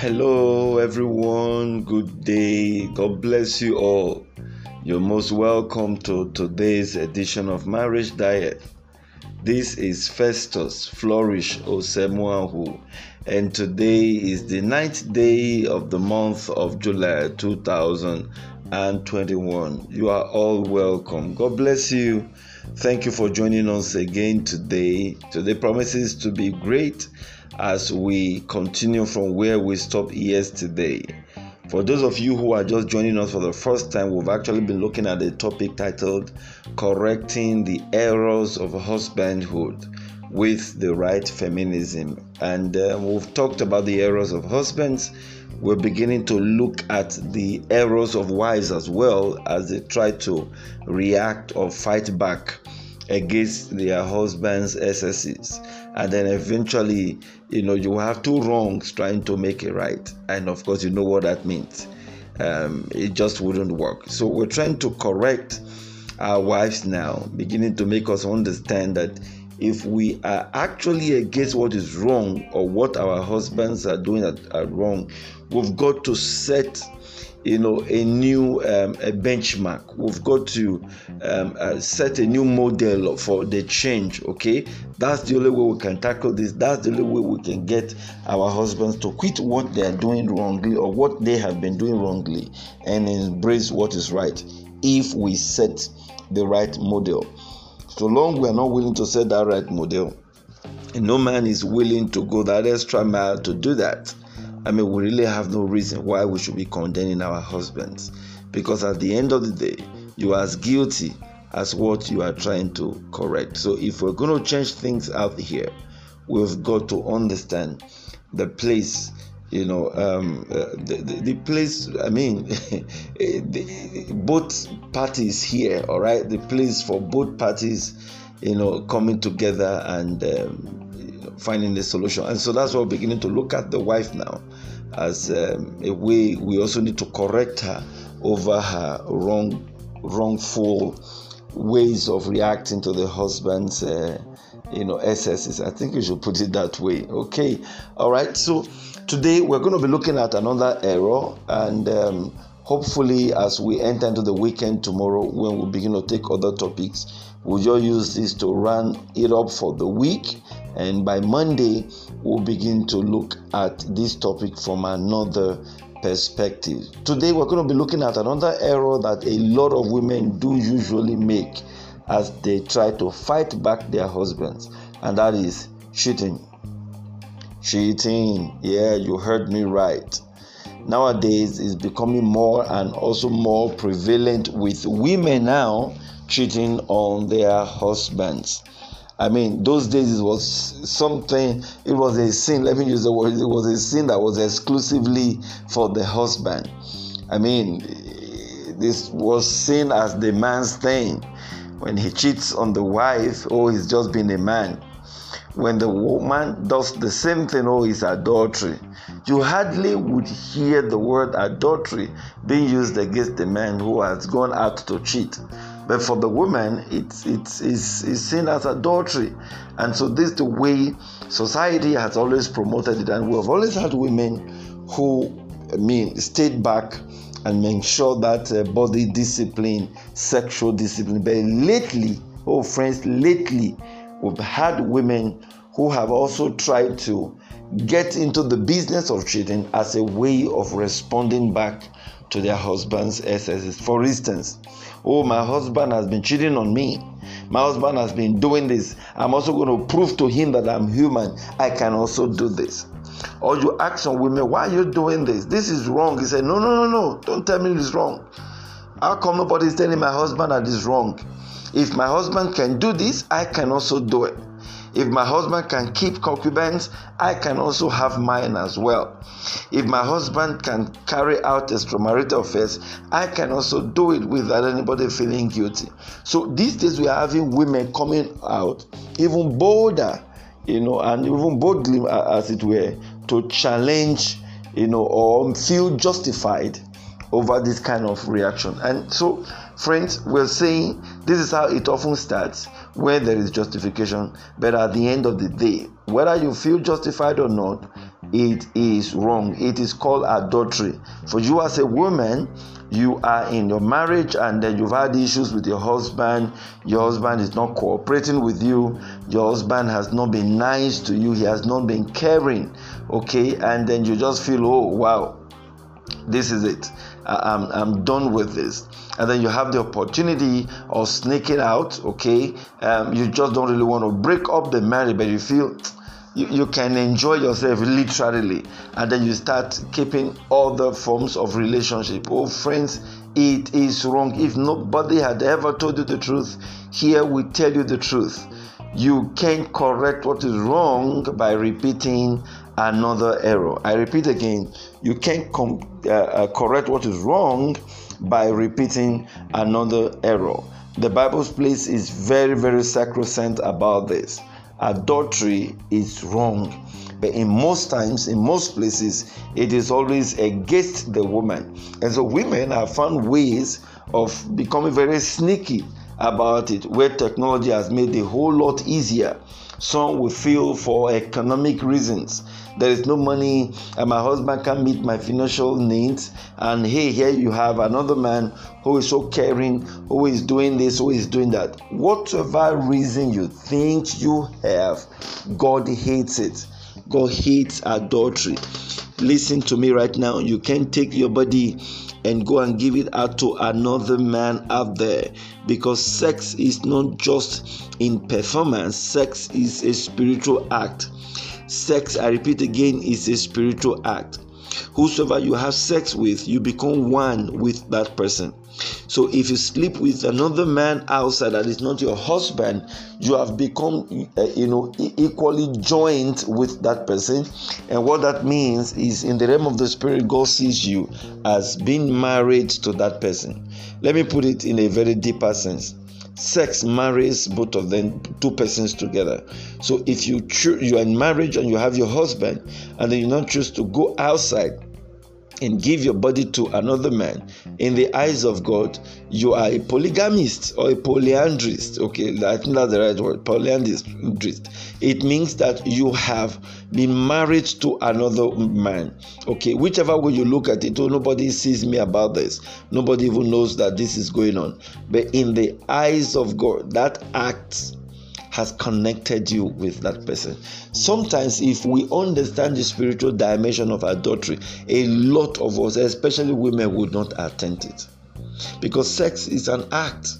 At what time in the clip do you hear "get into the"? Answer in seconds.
237.86-238.56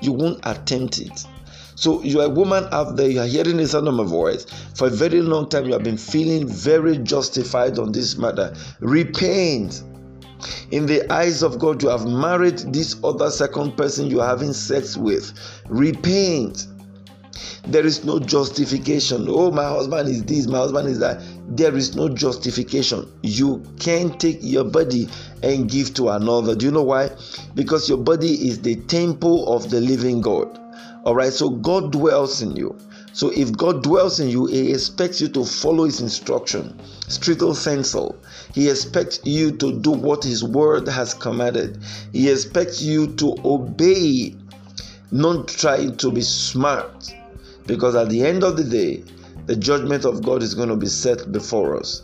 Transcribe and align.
you 0.00 0.12
won't 0.12 0.40
attempt 0.44 0.98
it. 0.98 1.26
So 1.74 2.02
you 2.02 2.20
are 2.20 2.26
a 2.26 2.30
woman 2.30 2.68
out 2.72 2.96
there, 2.96 3.10
you 3.10 3.20
are 3.20 3.26
hearing 3.26 3.56
the 3.56 3.66
sound 3.66 3.88
of 3.88 3.94
my 3.94 4.04
voice. 4.04 4.44
For 4.74 4.88
a 4.88 4.90
very 4.90 5.22
long 5.22 5.48
time, 5.48 5.66
you 5.66 5.72
have 5.72 5.82
been 5.82 5.96
feeling 5.96 6.46
very 6.46 6.98
justified 6.98 7.78
on 7.78 7.90
this 7.90 8.16
matter. 8.16 8.54
Repent. 8.80 9.82
In 10.70 10.86
the 10.86 11.10
eyes 11.12 11.42
of 11.42 11.58
God, 11.58 11.82
you 11.82 11.88
have 11.88 12.06
married 12.06 12.58
this 12.72 12.96
other 13.02 13.30
second 13.30 13.76
person 13.76 14.10
you 14.10 14.20
are 14.20 14.28
having 14.28 14.52
sex 14.52 14.96
with. 14.96 15.32
Repent. 15.68 16.66
There 17.66 17.86
is 17.86 18.04
no 18.04 18.18
justification. 18.18 19.26
Oh, 19.28 19.50
my 19.50 19.64
husband 19.64 20.08
is 20.08 20.24
this, 20.24 20.46
my 20.46 20.58
husband 20.58 20.88
is 20.88 20.98
that. 21.00 21.22
There 21.48 21.76
is 21.76 21.94
no 21.94 22.08
justification. 22.08 23.10
You 23.22 23.62
can't 23.78 24.18
take 24.18 24.38
your 24.40 24.64
body 24.64 25.08
and 25.42 25.68
give 25.68 25.94
to 25.94 26.10
another. 26.10 26.54
Do 26.54 26.66
you 26.66 26.72
know 26.72 26.82
why? 26.82 27.10
Because 27.54 27.88
your 27.88 27.98
body 27.98 28.48
is 28.48 28.60
the 28.60 28.76
temple 28.76 29.52
of 29.54 29.70
the 29.70 29.80
living 29.80 30.20
God. 30.20 30.58
All 31.04 31.14
right, 31.14 31.32
so 31.32 31.50
God 31.50 31.92
dwells 31.92 32.42
in 32.42 32.56
you. 32.56 32.76
So 33.12 33.30
if 33.30 33.52
God 33.56 33.82
dwells 33.82 34.20
in 34.20 34.28
you, 34.28 34.46
He 34.46 34.72
expects 34.72 35.20
you 35.20 35.28
to 35.28 35.44
follow 35.44 35.84
His 35.84 36.00
instruction, 36.00 36.78
stricto 37.08 37.54
sensu. 37.54 38.14
He 38.54 38.68
expects 38.68 39.20
you 39.24 39.52
to 39.56 39.80
do 39.80 39.90
what 39.90 40.22
His 40.24 40.44
word 40.44 40.86
has 40.88 41.14
commanded. 41.14 41.78
He 42.12 42.30
expects 42.30 42.82
you 42.82 43.08
to 43.16 43.34
obey, 43.44 44.36
not 45.10 45.48
trying 45.48 45.96
to 45.96 46.12
be 46.12 46.22
smart. 46.22 47.12
Because 47.70 47.94
at 47.94 48.08
the 48.08 48.26
end 48.26 48.42
of 48.42 48.56
the 48.56 48.64
day, 48.64 49.04
the 49.46 49.54
judgment 49.54 50.04
of 50.04 50.24
God 50.24 50.42
is 50.42 50.56
going 50.56 50.70
to 50.70 50.76
be 50.76 50.88
set 50.88 51.30
before 51.30 51.78
us. 51.78 52.02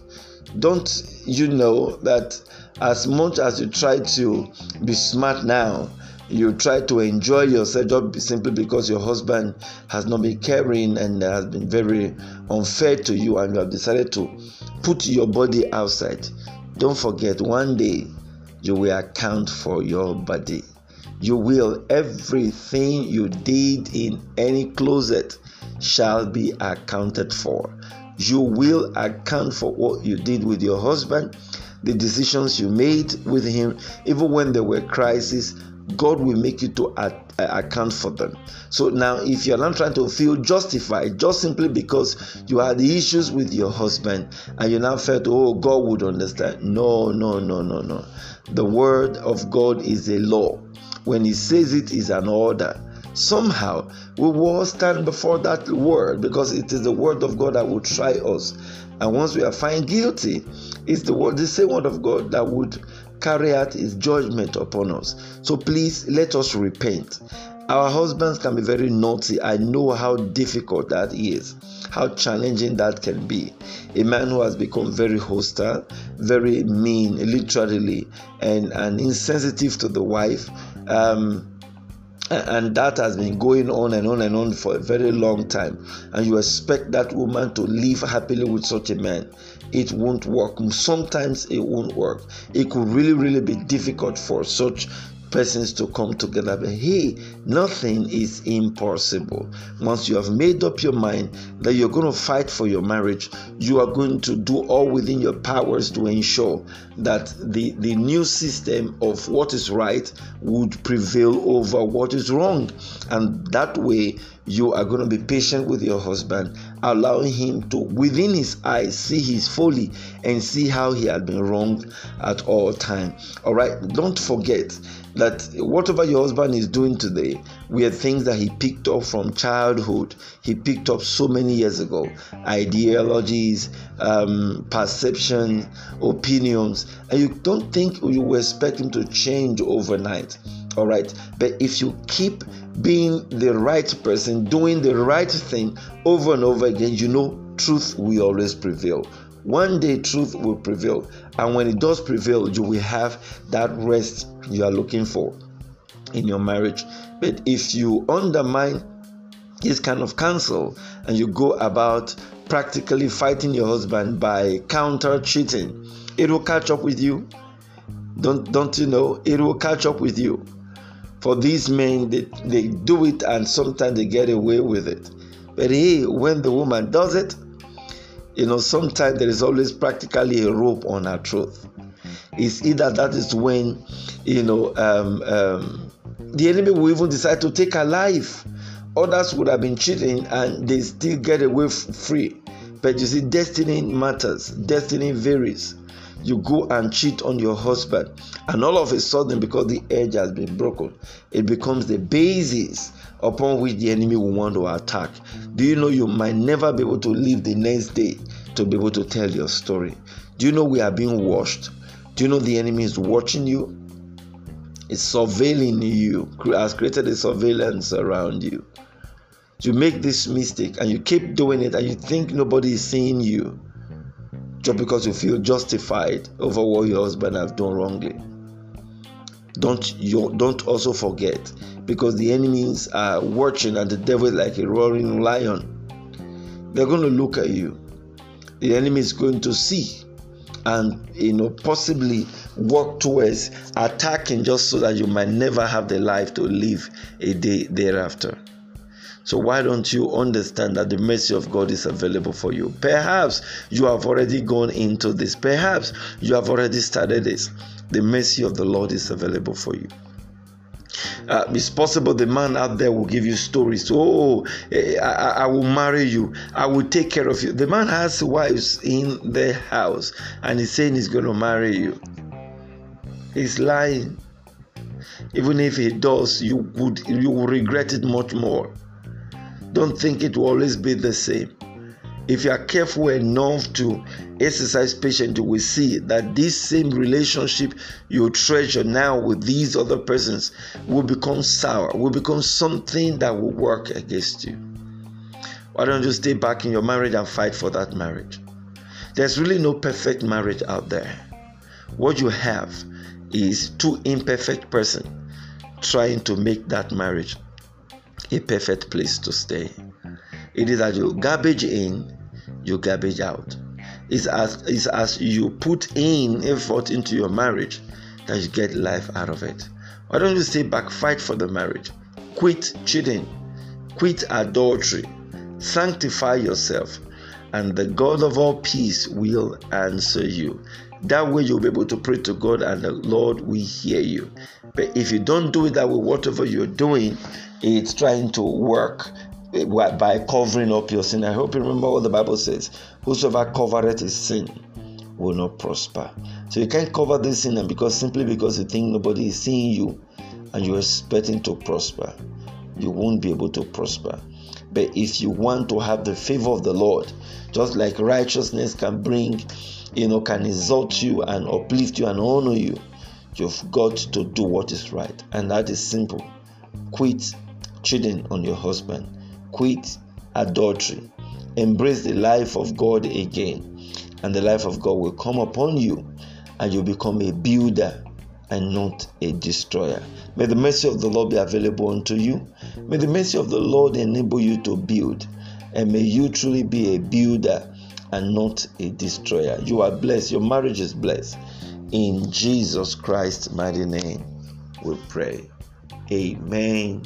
Don't 0.60 1.02
you 1.24 1.48
know 1.48 1.96
that 1.96 2.40
as 2.80 3.08
much 3.08 3.40
as 3.40 3.60
you 3.60 3.66
try 3.66 3.98
to 3.98 4.46
be 4.84 4.92
smart 4.92 5.44
now, 5.44 5.90
you 6.28 6.52
try 6.52 6.82
to 6.82 7.00
enjoy 7.00 7.42
yourself 7.42 7.88
just 7.88 8.28
simply 8.28 8.52
because 8.52 8.88
your 8.88 9.00
husband 9.00 9.56
has 9.88 10.06
not 10.06 10.22
been 10.22 10.38
caring 10.38 10.96
and 10.98 11.20
has 11.22 11.46
been 11.46 11.68
very 11.68 12.14
unfair 12.48 12.94
to 12.98 13.16
you, 13.16 13.38
and 13.38 13.54
you 13.54 13.60
have 13.60 13.70
decided 13.70 14.12
to 14.12 14.38
put 14.84 15.04
your 15.04 15.26
body 15.26 15.72
outside. 15.72 16.28
Don't 16.78 16.96
forget, 16.96 17.40
one 17.40 17.76
day 17.76 18.06
you 18.62 18.76
will 18.76 18.96
account 18.96 19.50
for 19.50 19.82
your 19.82 20.14
body. 20.14 20.62
You 21.20 21.36
will. 21.36 21.84
Everything 21.90 23.02
you 23.02 23.28
did 23.28 23.92
in 23.96 24.22
any 24.38 24.66
closet 24.66 25.38
shall 25.80 26.26
be 26.26 26.52
accounted 26.60 27.32
for. 27.32 27.72
You 28.18 28.40
will 28.40 28.92
account 28.96 29.54
for 29.54 29.72
what 29.72 30.04
you 30.04 30.16
did 30.16 30.44
with 30.44 30.62
your 30.62 30.80
husband, 30.80 31.36
the 31.82 31.92
decisions 31.92 32.58
you 32.58 32.68
made 32.68 33.14
with 33.24 33.44
him, 33.44 33.78
even 34.06 34.30
when 34.30 34.52
there 34.52 34.62
were 34.62 34.80
crises. 34.80 35.54
God 35.96 36.18
will 36.18 36.36
make 36.36 36.62
you 36.62 36.68
to 36.68 36.92
account 37.38 37.92
for 37.92 38.10
them. 38.10 38.36
So 38.70 38.88
now, 38.88 39.18
if 39.18 39.46
you're 39.46 39.58
not 39.58 39.76
trying 39.76 39.94
to 39.94 40.08
feel 40.08 40.34
justified 40.36 41.18
just 41.18 41.40
simply 41.40 41.68
because 41.68 42.42
you 42.48 42.58
had 42.58 42.80
issues 42.80 43.30
with 43.30 43.52
your 43.52 43.70
husband 43.70 44.28
and 44.58 44.72
you 44.72 44.80
now 44.80 44.96
felt, 44.96 45.28
oh, 45.28 45.54
God 45.54 45.84
would 45.84 46.02
understand. 46.02 46.62
No, 46.62 47.12
no, 47.12 47.38
no, 47.38 47.62
no, 47.62 47.82
no. 47.82 48.04
The 48.50 48.64
word 48.64 49.16
of 49.18 49.48
God 49.50 49.82
is 49.82 50.08
a 50.08 50.18
law. 50.18 50.58
When 51.04 51.24
He 51.24 51.34
says 51.34 51.72
it 51.72 51.92
is 51.92 52.10
an 52.10 52.26
order 52.26 52.80
somehow 53.16 53.88
we 54.18 54.30
will 54.30 54.64
stand 54.66 55.04
before 55.04 55.38
that 55.38 55.68
word 55.68 56.20
because 56.20 56.52
it 56.52 56.72
is 56.72 56.82
the 56.82 56.92
word 56.92 57.22
of 57.22 57.38
God 57.38 57.54
that 57.54 57.66
will 57.66 57.80
try 57.80 58.12
us. 58.12 58.56
And 59.00 59.12
once 59.12 59.34
we 59.34 59.42
are 59.42 59.52
found 59.52 59.88
guilty, 59.88 60.44
it's 60.86 61.02
the 61.02 61.12
word, 61.12 61.36
the 61.36 61.46
same 61.46 61.68
word 61.68 61.86
of 61.86 62.02
God 62.02 62.30
that 62.32 62.46
would 62.46 62.82
carry 63.20 63.54
out 63.54 63.72
his 63.72 63.94
judgment 63.94 64.56
upon 64.56 64.90
us. 64.90 65.38
So 65.42 65.56
please 65.56 66.08
let 66.08 66.34
us 66.34 66.54
repent. 66.54 67.20
Our 67.68 67.90
husbands 67.90 68.38
can 68.38 68.54
be 68.54 68.62
very 68.62 68.88
naughty. 68.88 69.42
I 69.42 69.56
know 69.56 69.90
how 69.90 70.16
difficult 70.16 70.90
that 70.90 71.12
is, 71.12 71.56
how 71.90 72.08
challenging 72.14 72.76
that 72.76 73.02
can 73.02 73.26
be. 73.26 73.52
A 73.96 74.04
man 74.04 74.28
who 74.28 74.42
has 74.42 74.54
become 74.54 74.92
very 74.92 75.18
hostile, 75.18 75.84
very 76.16 76.62
mean, 76.62 77.16
literally, 77.16 78.06
and, 78.40 78.72
and 78.72 79.00
insensitive 79.00 79.78
to 79.78 79.88
the 79.88 80.02
wife. 80.02 80.48
Um, 80.86 81.55
and 82.30 82.74
that 82.74 82.96
has 82.96 83.16
been 83.16 83.38
going 83.38 83.70
on 83.70 83.92
and 83.92 84.06
on 84.06 84.20
and 84.22 84.34
on 84.34 84.52
for 84.52 84.76
a 84.76 84.78
very 84.78 85.12
long 85.12 85.48
time. 85.48 85.86
And 86.12 86.26
you 86.26 86.38
expect 86.38 86.92
that 86.92 87.12
woman 87.12 87.54
to 87.54 87.62
live 87.62 88.00
happily 88.00 88.44
with 88.44 88.64
such 88.64 88.90
a 88.90 88.96
man. 88.96 89.30
It 89.72 89.92
won't 89.92 90.26
work. 90.26 90.58
Sometimes 90.70 91.46
it 91.46 91.60
won't 91.60 91.94
work. 91.94 92.22
It 92.54 92.70
could 92.70 92.88
really 92.88 93.12
really 93.12 93.40
be 93.40 93.56
difficult 93.56 94.18
for 94.18 94.44
such 94.44 94.88
persons 95.30 95.72
to 95.74 95.86
come 95.88 96.14
together. 96.14 96.56
But 96.56 96.70
hey, 96.70 97.16
nothing 97.44 98.08
is 98.10 98.42
impossible. 98.44 99.48
Once 99.80 100.08
you 100.08 100.16
have 100.16 100.30
made 100.30 100.64
up 100.64 100.82
your 100.82 100.92
mind 100.92 101.30
that 101.60 101.74
you're 101.74 101.88
going 101.88 102.06
to 102.06 102.18
fight 102.18 102.50
for 102.50 102.66
your 102.66 102.82
marriage, 102.82 103.30
you 103.58 103.80
are 103.80 103.86
going 103.86 104.20
to 104.22 104.36
do 104.36 104.58
all 104.66 104.88
within 104.88 105.20
your 105.20 105.34
powers 105.34 105.90
to 105.92 106.06
ensure 106.06 106.64
that 106.98 107.34
the, 107.40 107.72
the 107.78 107.94
new 107.94 108.24
system 108.24 108.96
of 109.02 109.28
what 109.28 109.52
is 109.52 109.70
right 109.70 110.12
would 110.40 110.82
prevail 110.84 111.56
over 111.56 111.84
what 111.84 112.14
is 112.14 112.30
wrong. 112.30 112.70
And 113.10 113.46
that 113.48 113.76
way, 113.78 114.18
you 114.46 114.72
are 114.74 114.84
going 114.84 115.00
to 115.00 115.06
be 115.06 115.22
patient 115.22 115.66
with 115.66 115.82
your 115.82 116.00
husband, 116.00 116.56
allowing 116.82 117.32
him 117.32 117.68
to, 117.70 117.78
within 117.78 118.34
his 118.34 118.56
eyes, 118.64 118.98
see 118.98 119.20
his 119.20 119.48
folly 119.48 119.90
and 120.24 120.42
see 120.42 120.68
how 120.68 120.92
he 120.92 121.06
had 121.06 121.26
been 121.26 121.42
wronged 121.42 121.92
at 122.22 122.46
all 122.46 122.72
time. 122.72 123.14
All 123.44 123.54
right, 123.54 123.80
don't 123.88 124.18
forget 124.18 124.78
that 125.14 125.48
whatever 125.54 126.04
your 126.04 126.22
husband 126.22 126.54
is 126.54 126.68
doing 126.68 126.96
today 126.96 127.40
were 127.70 127.90
things 127.90 128.24
that 128.24 128.36
he 128.36 128.50
picked 128.50 128.86
up 128.86 129.02
from 129.02 129.32
childhood. 129.32 130.14
He 130.42 130.54
picked 130.54 130.90
up 130.90 131.00
so 131.00 131.26
many 131.26 131.54
years 131.54 131.80
ago 131.80 132.08
ideologies, 132.46 133.70
um, 133.98 134.66
perceptions, 134.70 135.66
opinions, 136.02 136.86
and 137.10 137.18
you 137.18 137.28
don't 137.28 137.72
think 137.72 138.02
you 138.02 138.34
expect 138.34 138.78
him 138.78 138.90
to 138.90 139.04
change 139.06 139.60
overnight. 139.60 140.36
All 140.76 140.86
right, 140.86 141.12
but 141.38 141.54
if 141.60 141.80
you 141.80 141.96
keep 142.06 142.44
being 142.82 143.28
the 143.30 143.54
right 143.54 143.94
person, 144.02 144.44
doing 144.44 144.82
the 144.82 144.96
right 144.96 145.30
thing 145.30 145.76
over 146.04 146.34
and 146.34 146.44
over 146.44 146.66
again, 146.66 146.92
you 146.94 147.08
know 147.08 147.38
truth 147.56 147.98
will 147.98 148.22
always 148.22 148.54
prevail. 148.54 149.06
One 149.44 149.78
day, 149.78 149.98
truth 149.98 150.34
will 150.34 150.56
prevail. 150.56 151.08
And 151.38 151.54
when 151.54 151.68
it 151.68 151.78
does 151.78 152.00
prevail, 152.00 152.48
you 152.48 152.62
will 152.62 152.80
have 152.80 153.22
that 153.50 153.70
rest 153.76 154.26
you 154.50 154.64
are 154.64 154.72
looking 154.72 155.04
for 155.04 155.32
in 156.12 156.26
your 156.26 156.40
marriage. 156.40 156.82
But 157.20 157.42
if 157.46 157.74
you 157.74 158.04
undermine 158.08 158.82
this 159.62 159.78
kind 159.78 160.02
of 160.02 160.16
counsel 160.16 160.76
and 161.06 161.16
you 161.16 161.28
go 161.28 161.52
about 161.52 162.14
practically 162.48 163.08
fighting 163.08 163.54
your 163.54 163.66
husband 163.66 164.18
by 164.18 164.58
counter 164.68 165.20
cheating, 165.20 165.86
it 166.16 166.28
will 166.28 166.42
catch 166.42 166.70
up 166.70 166.82
with 166.82 167.00
you. 167.00 167.28
Don't, 168.20 168.50
don't 168.50 168.76
you 168.78 168.86
know? 168.86 169.22
It 169.24 169.40
will 169.40 169.54
catch 169.54 169.86
up 169.86 170.00
with 170.00 170.18
you. 170.18 170.44
For 171.26 171.34
these 171.34 171.68
men, 171.68 172.08
they, 172.08 172.20
they 172.44 172.68
do 172.68 173.04
it 173.04 173.24
and 173.24 173.48
sometimes 173.48 173.96
they 173.98 174.04
get 174.04 174.30
away 174.30 174.60
with 174.60 174.86
it. 174.86 175.10
But 175.56 175.72
hey, 175.72 176.06
when 176.06 176.40
the 176.40 176.52
woman 176.52 176.92
does 176.92 177.16
it, 177.16 177.34
you 178.36 178.46
know, 178.46 178.58
sometimes 178.58 179.18
there 179.18 179.28
is 179.28 179.42
always 179.42 179.72
practically 179.72 180.44
a 180.44 180.52
rope 180.52 180.84
on 180.86 181.06
her 181.06 181.18
truth. 181.18 181.66
It's 182.38 182.64
either 182.64 182.92
that 182.92 183.10
is 183.14 183.34
when, 183.34 183.84
you 184.24 184.44
know, 184.44 184.72
um, 184.76 185.20
um, 185.24 185.90
the 186.20 186.48
enemy 186.48 186.70
will 186.70 186.90
even 186.90 187.08
decide 187.08 187.40
to 187.40 187.50
take 187.50 187.74
her 187.74 187.84
life. 187.84 188.44
Others 188.96 189.34
would 189.34 189.48
have 189.48 189.60
been 189.60 189.74
cheating 189.74 190.24
and 190.26 190.68
they 190.68 190.80
still 190.80 191.18
get 191.18 191.42
away 191.42 191.64
f- 191.64 191.72
free. 191.72 192.36
But 192.82 193.00
you 193.00 193.06
see, 193.06 193.22
destiny 193.22 193.82
matters, 193.82 194.50
destiny 194.50 195.10
varies. 195.10 195.74
You 196.22 196.38
go 196.38 196.66
and 196.68 196.92
cheat 196.92 197.22
on 197.22 197.38
your 197.38 197.54
husband, 197.54 198.10
and 198.48 198.64
all 198.64 198.78
of 198.78 198.92
a 198.92 199.00
sudden, 199.00 199.38
because 199.38 199.66
the 199.66 199.82
edge 199.90 200.14
has 200.14 200.32
been 200.32 200.56
broken, 200.56 200.94
it 201.30 201.46
becomes 201.46 201.86
the 201.86 201.98
basis 201.98 202.92
upon 203.20 203.60
which 203.60 203.76
the 203.76 203.90
enemy 203.90 204.16
will 204.16 204.32
want 204.32 204.54
to 204.54 204.66
attack. 204.66 205.10
Do 205.54 205.64
you 205.64 205.76
know 205.76 205.88
you 205.88 206.06
might 206.06 206.34
never 206.34 206.72
be 206.72 206.82
able 206.82 206.98
to 207.00 207.08
live 207.08 207.44
the 207.44 207.54
next 207.54 207.88
day 207.88 208.18
to 208.54 208.64
be 208.64 208.76
able 208.76 208.90
to 208.90 209.04
tell 209.04 209.30
your 209.30 209.48
story? 209.48 209.94
Do 210.38 210.46
you 210.46 210.52
know 210.52 210.64
we 210.64 210.80
are 210.80 210.90
being 210.90 211.24
watched? 211.24 211.70
Do 212.16 212.24
you 212.24 212.30
know 212.30 212.38
the 212.38 212.58
enemy 212.58 212.84
is 212.84 212.98
watching 212.98 213.46
you? 213.46 213.76
It's 214.88 215.14
surveilling 215.14 215.82
you, 215.82 216.30
has 216.52 216.74
created 216.74 217.08
a 217.08 217.16
surveillance 217.16 217.92
around 217.92 218.42
you. 218.42 218.64
You 219.62 219.72
make 219.72 220.02
this 220.02 220.26
mistake 220.26 220.76
and 220.80 220.90
you 220.90 221.00
keep 221.00 221.34
doing 221.34 221.62
it 221.62 221.74
and 221.74 221.86
you 221.86 221.94
think 221.94 222.30
nobody 222.30 222.72
is 222.72 222.84
seeing 222.84 223.20
you 223.20 223.58
just 224.66 224.78
because 224.78 225.06
you 225.06 225.12
feel 225.12 225.38
justified 225.38 226.28
over 226.40 226.60
what 226.60 226.88
your 226.88 227.04
husband 227.04 227.36
has 227.36 227.52
done 227.52 227.72
wrongly. 227.72 228.20
Don't 229.60 229.94
you 229.96 230.34
don't 230.36 230.66
also 230.66 230.92
forget 230.92 231.52
because 231.84 232.16
the 232.16 232.32
enemies 232.32 232.88
are 232.88 233.24
watching 233.24 233.76
and 233.76 233.88
the 233.88 233.96
devil 233.96 234.26
is 234.26 234.34
like 234.34 234.58
a 234.58 234.66
roaring 234.66 235.20
lion. 235.20 236.72
They're 236.74 236.86
going 236.86 237.02
to 237.02 237.06
look 237.06 237.38
at 237.38 237.48
you. 237.50 237.78
The 238.58 238.74
enemy 238.74 238.98
is 238.98 239.12
going 239.12 239.40
to 239.42 239.54
see 239.54 240.02
and 240.64 241.08
you 241.14 241.32
know 241.32 241.48
possibly 241.48 242.26
work 242.56 242.98
towards 242.98 243.52
attacking 243.76 244.42
just 244.42 244.68
so 244.68 244.80
that 244.80 244.96
you 244.96 245.06
might 245.06 245.28
never 245.28 245.64
have 245.64 245.86
the 245.86 246.00
life 246.00 246.34
to 246.34 246.42
live 246.42 246.90
a 247.20 247.34
day 247.34 247.68
thereafter. 247.70 248.36
So 249.26 249.38
why 249.38 249.60
don't 249.60 249.92
you 249.92 250.14
understand 250.14 250.76
that 250.76 250.88
the 250.88 250.98
mercy 250.98 251.34
of 251.34 251.50
God 251.50 251.72
is 251.72 251.84
available 251.84 252.32
for 252.32 252.52
you? 252.52 252.72
Perhaps 252.80 253.42
you 253.70 253.86
have 253.86 254.06
already 254.06 254.40
gone 254.40 254.70
into 254.70 255.12
this. 255.12 255.34
Perhaps 255.34 255.92
you 256.20 256.36
have 256.36 256.48
already 256.48 256.78
started 256.78 257.24
this. 257.24 257.50
The 257.90 258.02
mercy 258.02 258.44
of 258.44 258.54
the 258.54 258.64
Lord 258.64 258.92
is 258.92 259.10
available 259.10 259.54
for 259.54 259.74
you. 259.74 259.88
Uh, 261.28 261.42
it's 261.48 261.68
possible 261.68 262.14
the 262.14 262.24
man 262.24 262.56
out 262.56 262.78
there 262.78 262.92
will 262.92 263.04
give 263.04 263.26
you 263.26 263.34
stories. 263.34 263.90
Oh, 263.92 264.46
eh, 264.70 264.96
I, 265.02 265.42
I, 265.42 265.46
will 265.46 265.64
marry 265.64 266.04
you. 266.04 266.32
I 266.54 266.66
will 266.66 266.88
take 266.88 267.10
care 267.10 267.26
of 267.26 267.42
you. 267.42 267.50
The 267.50 267.66
man 267.66 267.88
has 267.88 268.22
wives 268.22 268.80
in 268.84 269.32
the 269.32 269.54
house 269.54 270.12
and 270.44 270.60
he's 270.60 270.70
saying 270.70 270.94
he's 270.94 271.08
going 271.08 271.24
to 271.24 271.34
marry 271.34 271.76
you. 271.76 272.00
He's 273.34 273.58
lying. 273.58 274.18
Even 275.34 275.58
if 275.58 275.76
he 275.78 275.90
does, 275.90 276.40
you 276.40 276.58
would 276.76 277.00
you 277.08 277.28
will 277.30 277.48
regret 277.48 277.92
it 277.92 278.04
much 278.04 278.32
more. 278.32 278.72
Don't 279.76 279.98
think 279.98 280.22
it 280.22 280.38
will 280.38 280.46
always 280.46 280.74
be 280.74 280.94
the 280.94 281.12
same. 281.12 281.54
If 282.28 282.44
you 282.46 282.50
are 282.50 282.64
careful 282.64 283.10
enough 283.10 283.70
to 283.74 284.02
exercise 284.40 284.94
patience, 284.94 285.36
you 285.36 285.44
will 285.44 285.60
see 285.60 285.98
that 285.98 286.34
this 286.34 286.58
same 286.58 286.88
relationship 286.88 287.74
you 288.08 288.30
treasure 288.30 288.84
now 288.84 289.20
with 289.20 289.44
these 289.44 289.76
other 289.76 289.98
persons 289.98 290.52
will 290.86 291.02
become 291.02 291.42
sour, 291.42 291.90
will 291.94 292.08
become 292.08 292.40
something 292.40 293.18
that 293.18 293.38
will 293.38 293.50
work 293.50 293.90
against 293.90 294.46
you. 294.46 294.54
Why 295.74 295.84
don't 295.84 296.04
you 296.04 296.12
stay 296.12 296.32
back 296.32 296.64
in 296.64 296.72
your 296.72 296.80
marriage 296.80 297.12
and 297.12 297.28
fight 297.28 297.54
for 297.54 297.68
that 297.68 297.92
marriage? 297.92 298.40
There's 299.14 299.38
really 299.38 299.58
no 299.58 299.74
perfect 299.74 300.22
marriage 300.22 300.62
out 300.66 300.88
there. 300.88 301.14
What 301.98 302.18
you 302.18 302.30
have 302.30 302.72
is 303.30 303.68
two 303.76 304.00
imperfect 304.06 304.70
persons 304.70 305.06
trying 305.82 306.20
to 306.20 306.34
make 306.34 306.66
that 306.68 306.92
marriage 306.92 307.36
a 308.30 308.40
perfect 308.40 308.90
place 308.90 309.18
to 309.18 309.32
stay. 309.32 309.70
It 310.54 310.70
is 310.70 310.80
as 310.80 310.96
you 310.96 311.12
garbage 311.14 311.64
in, 311.64 312.16
you 312.64 312.78
garbage 312.78 313.20
out. 313.20 313.56
It's 314.08 314.26
as, 314.26 314.62
it's 314.62 314.86
as 314.86 315.20
you 315.20 315.50
put 315.50 315.96
in 315.96 316.44
effort 316.44 316.90
into 316.90 317.16
your 317.16 317.28
marriage 317.28 317.80
that 318.26 318.38
you 318.38 318.48
get 318.48 318.74
life 318.74 319.10
out 319.14 319.28
of 319.28 319.42
it. 319.42 319.68
Why 320.08 320.18
don't 320.18 320.36
you 320.36 320.42
stay 320.42 320.62
back, 320.62 320.90
fight 320.90 321.20
for 321.20 321.34
the 321.34 321.48
marriage? 321.48 321.90
Quit 322.36 322.72
cheating, 322.84 323.26
quit 323.96 324.24
adultery, 324.30 325.04
sanctify 325.58 326.36
yourself, 326.36 326.98
and 327.52 327.74
the 327.74 327.86
God 327.86 328.22
of 328.22 328.38
all 328.38 328.60
peace 328.60 329.08
will 329.08 329.58
answer 329.72 330.26
you. 330.26 330.60
That 331.02 331.32
way, 331.32 331.42
you'll 331.42 331.60
be 331.60 331.68
able 331.68 331.86
to 331.86 331.96
pray 331.96 332.18
to 332.18 332.34
God, 332.34 332.62
and 332.62 332.82
the 332.82 332.92
Lord 332.92 333.40
will 333.40 333.64
hear 333.64 334.00
you. 334.00 334.30
But 334.74 334.96
if 334.96 335.12
you 335.12 335.18
don't 335.18 335.52
do 335.52 335.66
it 335.66 335.74
that 335.74 335.88
way, 335.88 335.96
whatever 335.96 336.44
you're 336.44 336.66
doing, 336.66 337.16
it's 337.66 337.94
trying 337.94 338.30
to 338.30 338.42
work 338.42 339.10
eh, 339.52 339.64
by 339.64 340.24
covering 340.30 340.72
up 340.72 340.92
your 340.92 341.02
sin. 341.02 341.24
I 341.24 341.32
hope 341.32 341.56
you 341.56 341.60
remember 341.60 341.90
what 341.90 342.04
the 342.04 342.08
Bible 342.08 342.36
says 342.36 342.70
Whosoever 343.04 343.50
covereth 343.50 343.98
his 343.98 344.14
sin 344.14 344.48
will 345.18 345.34
not 345.34 345.58
prosper. 345.58 346.08
So 346.48 346.60
you 346.60 346.68
can't 346.68 346.92
cover 346.92 347.18
this 347.18 347.42
sin 347.42 347.58
and 347.58 347.68
because 347.68 347.92
simply 347.92 348.24
because 348.24 348.56
you 348.58 348.66
think 348.66 348.92
nobody 348.92 349.28
is 349.28 349.40
seeing 349.40 349.72
you 349.72 350.00
and 350.52 350.64
you're 350.64 350.78
expecting 350.78 351.42
to 351.42 351.56
prosper, 351.56 352.14
you 352.78 352.90
won't 352.90 353.20
be 353.20 353.30
able 353.30 353.48
to 353.48 353.64
prosper. 353.64 354.20
But 354.70 354.96
if 354.96 355.20
you 355.20 355.30
want 355.30 355.68
to 355.70 355.80
have 355.80 356.04
the 356.04 356.14
favor 356.14 356.50
of 356.50 356.62
the 356.62 356.72
Lord, 356.72 357.12
just 357.50 357.74
like 357.74 357.98
righteousness 357.98 358.74
can 358.74 359.02
bring, 359.02 359.42
you 359.92 360.06
know, 360.06 360.20
can 360.20 360.46
exalt 360.46 361.02
you 361.02 361.22
and 361.22 361.48
uplift 361.48 361.98
you 361.98 362.06
and 362.06 362.20
honor 362.20 362.54
you, 362.54 362.78
you've 363.34 363.70
got 363.72 363.96
to 363.96 364.22
do 364.22 364.44
what 364.44 364.70
is 364.70 364.92
right. 364.92 365.20
And 365.32 365.50
that 365.50 365.68
is 365.68 365.84
simple. 365.84 366.24
Quit 366.92 367.34
cheating 367.86 368.26
on 368.32 368.42
your 368.42 368.56
husband. 368.56 369.06
Quit 369.52 369.96
adultery. 370.34 371.08
Embrace 371.56 372.02
the 372.02 372.12
life 372.14 372.56
of 372.56 372.76
God 372.76 373.06
again, 373.06 373.80
and 374.22 374.34
the 374.34 374.42
life 374.42 374.66
of 374.66 374.80
God 374.80 374.94
will 374.94 375.12
come 375.12 375.38
upon 375.38 375.76
you, 375.76 376.04
and 376.58 376.74
you 376.74 376.82
become 376.82 377.22
a 377.22 377.32
builder 377.32 378.04
and 378.50 378.74
not 378.74 379.06
a 379.22 379.32
destroyer. 379.32 380.02
May 380.34 380.46
the 380.46 380.56
mercy 380.56 380.88
of 380.88 381.00
the 381.00 381.08
Lord 381.08 381.30
be 381.30 381.36
available 381.36 381.90
unto 381.90 382.14
you. 382.14 382.46
May 382.76 382.96
the 382.96 383.06
mercy 383.06 383.38
of 383.38 383.50
the 383.50 383.60
Lord 383.60 383.96
enable 383.96 384.40
you 384.40 384.60
to 384.62 384.76
build, 384.76 385.26
and 385.72 385.92
may 385.92 386.00
you 386.00 386.28
truly 386.28 386.64
be 386.64 386.96
a 386.96 386.98
builder 386.98 387.72
and 388.12 388.34
not 388.34 388.66
a 388.80 388.90
destroyer. 388.90 389.58
You 389.62 389.82
are 389.82 389.92
blessed. 389.92 390.32
Your 390.32 390.40
marriage 390.40 390.80
is 390.80 390.92
blessed. 390.92 391.38
In 391.92 392.32
Jesus 392.32 392.96
Christ's 392.96 393.52
mighty 393.52 393.84
name, 393.84 394.24
we 394.82 394.96
pray. 395.08 395.48
Amen 396.10 397.02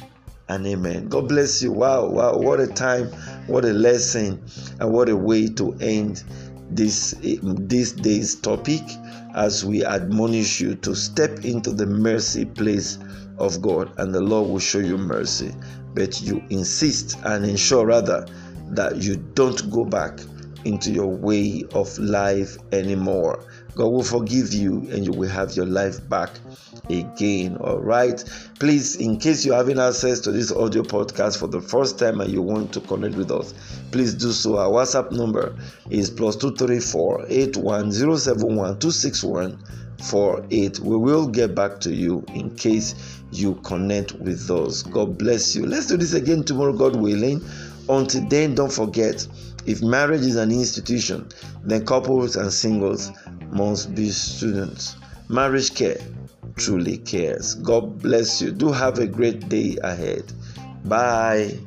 and 0.51 0.67
amen. 0.67 1.07
God 1.07 1.29
bless 1.29 1.63
you. 1.63 1.71
Wow, 1.71 2.09
wow, 2.09 2.35
what 2.35 2.59
a 2.59 2.67
time, 2.67 3.07
what 3.47 3.63
a 3.63 3.71
lesson, 3.71 4.43
and 4.81 4.91
what 4.91 5.07
a 5.07 5.15
way 5.15 5.47
to 5.47 5.73
end 5.79 6.23
this 6.69 7.15
this 7.21 7.93
day's 7.93 8.35
topic 8.35 8.81
as 9.33 9.63
we 9.63 9.85
admonish 9.85 10.59
you 10.59 10.75
to 10.75 10.93
step 10.93 11.45
into 11.45 11.71
the 11.71 11.85
mercy 11.85 12.43
place 12.43 12.99
of 13.37 13.61
God, 13.61 13.93
and 13.97 14.13
the 14.13 14.19
Lord 14.19 14.49
will 14.49 14.59
show 14.59 14.79
you 14.79 14.97
mercy. 14.97 15.53
But 15.93 16.21
you 16.21 16.43
insist 16.49 17.17
and 17.23 17.45
ensure 17.45 17.85
rather 17.85 18.25
that 18.71 18.97
you 18.97 19.15
don't 19.33 19.69
go 19.71 19.85
back 19.85 20.19
into 20.65 20.91
your 20.91 21.07
way 21.07 21.63
of 21.73 21.97
life 21.97 22.57
anymore. 22.73 23.45
God 23.75 23.87
will 23.87 24.03
forgive 24.03 24.53
you 24.53 24.87
and 24.91 25.05
you 25.05 25.11
will 25.11 25.29
have 25.29 25.55
your 25.55 25.65
life 25.65 26.07
back 26.09 26.29
again. 26.89 27.57
All 27.57 27.79
right. 27.79 28.23
Please, 28.59 28.97
in 28.97 29.17
case 29.17 29.45
you're 29.45 29.55
having 29.55 29.79
access 29.79 30.19
to 30.21 30.31
this 30.31 30.51
audio 30.51 30.83
podcast 30.83 31.37
for 31.39 31.47
the 31.47 31.61
first 31.61 31.97
time 31.97 32.19
and 32.21 32.31
you 32.31 32.41
want 32.41 32.73
to 32.73 32.81
connect 32.81 33.15
with 33.15 33.31
us, 33.31 33.53
please 33.91 34.13
do 34.13 34.31
so. 34.31 34.57
Our 34.57 34.69
WhatsApp 34.69 35.11
number 35.11 35.55
is 35.89 36.09
plus 36.09 36.35
234 36.35 37.27
81071 37.29 38.79
261 38.79 39.57
We 40.83 40.97
will 40.97 41.27
get 41.27 41.55
back 41.55 41.79
to 41.81 41.93
you 41.93 42.25
in 42.33 42.55
case 42.55 42.95
you 43.31 43.55
connect 43.63 44.13
with 44.13 44.49
us. 44.51 44.83
God 44.83 45.17
bless 45.17 45.55
you. 45.55 45.65
Let's 45.65 45.87
do 45.87 45.97
this 45.97 46.13
again 46.13 46.43
tomorrow, 46.43 46.73
God 46.73 46.95
willing. 46.97 47.41
Until 47.89 48.27
then, 48.27 48.55
don't 48.55 48.71
forget 48.71 49.27
if 49.65 49.81
marriage 49.81 50.21
is 50.21 50.35
an 50.35 50.51
institution, 50.51 51.29
then 51.63 51.85
couples 51.85 52.35
and 52.35 52.51
singles 52.51 53.11
must 53.51 53.93
be 53.93 54.09
students. 54.09 54.95
Marriage 55.29 55.73
care 55.75 55.99
truly 56.55 56.97
cares. 56.97 57.55
God 57.55 58.01
bless 58.01 58.41
you. 58.41 58.51
Do 58.51 58.71
have 58.71 58.99
a 58.99 59.07
great 59.07 59.49
day 59.49 59.77
ahead. 59.83 60.31
Bye. 60.85 61.57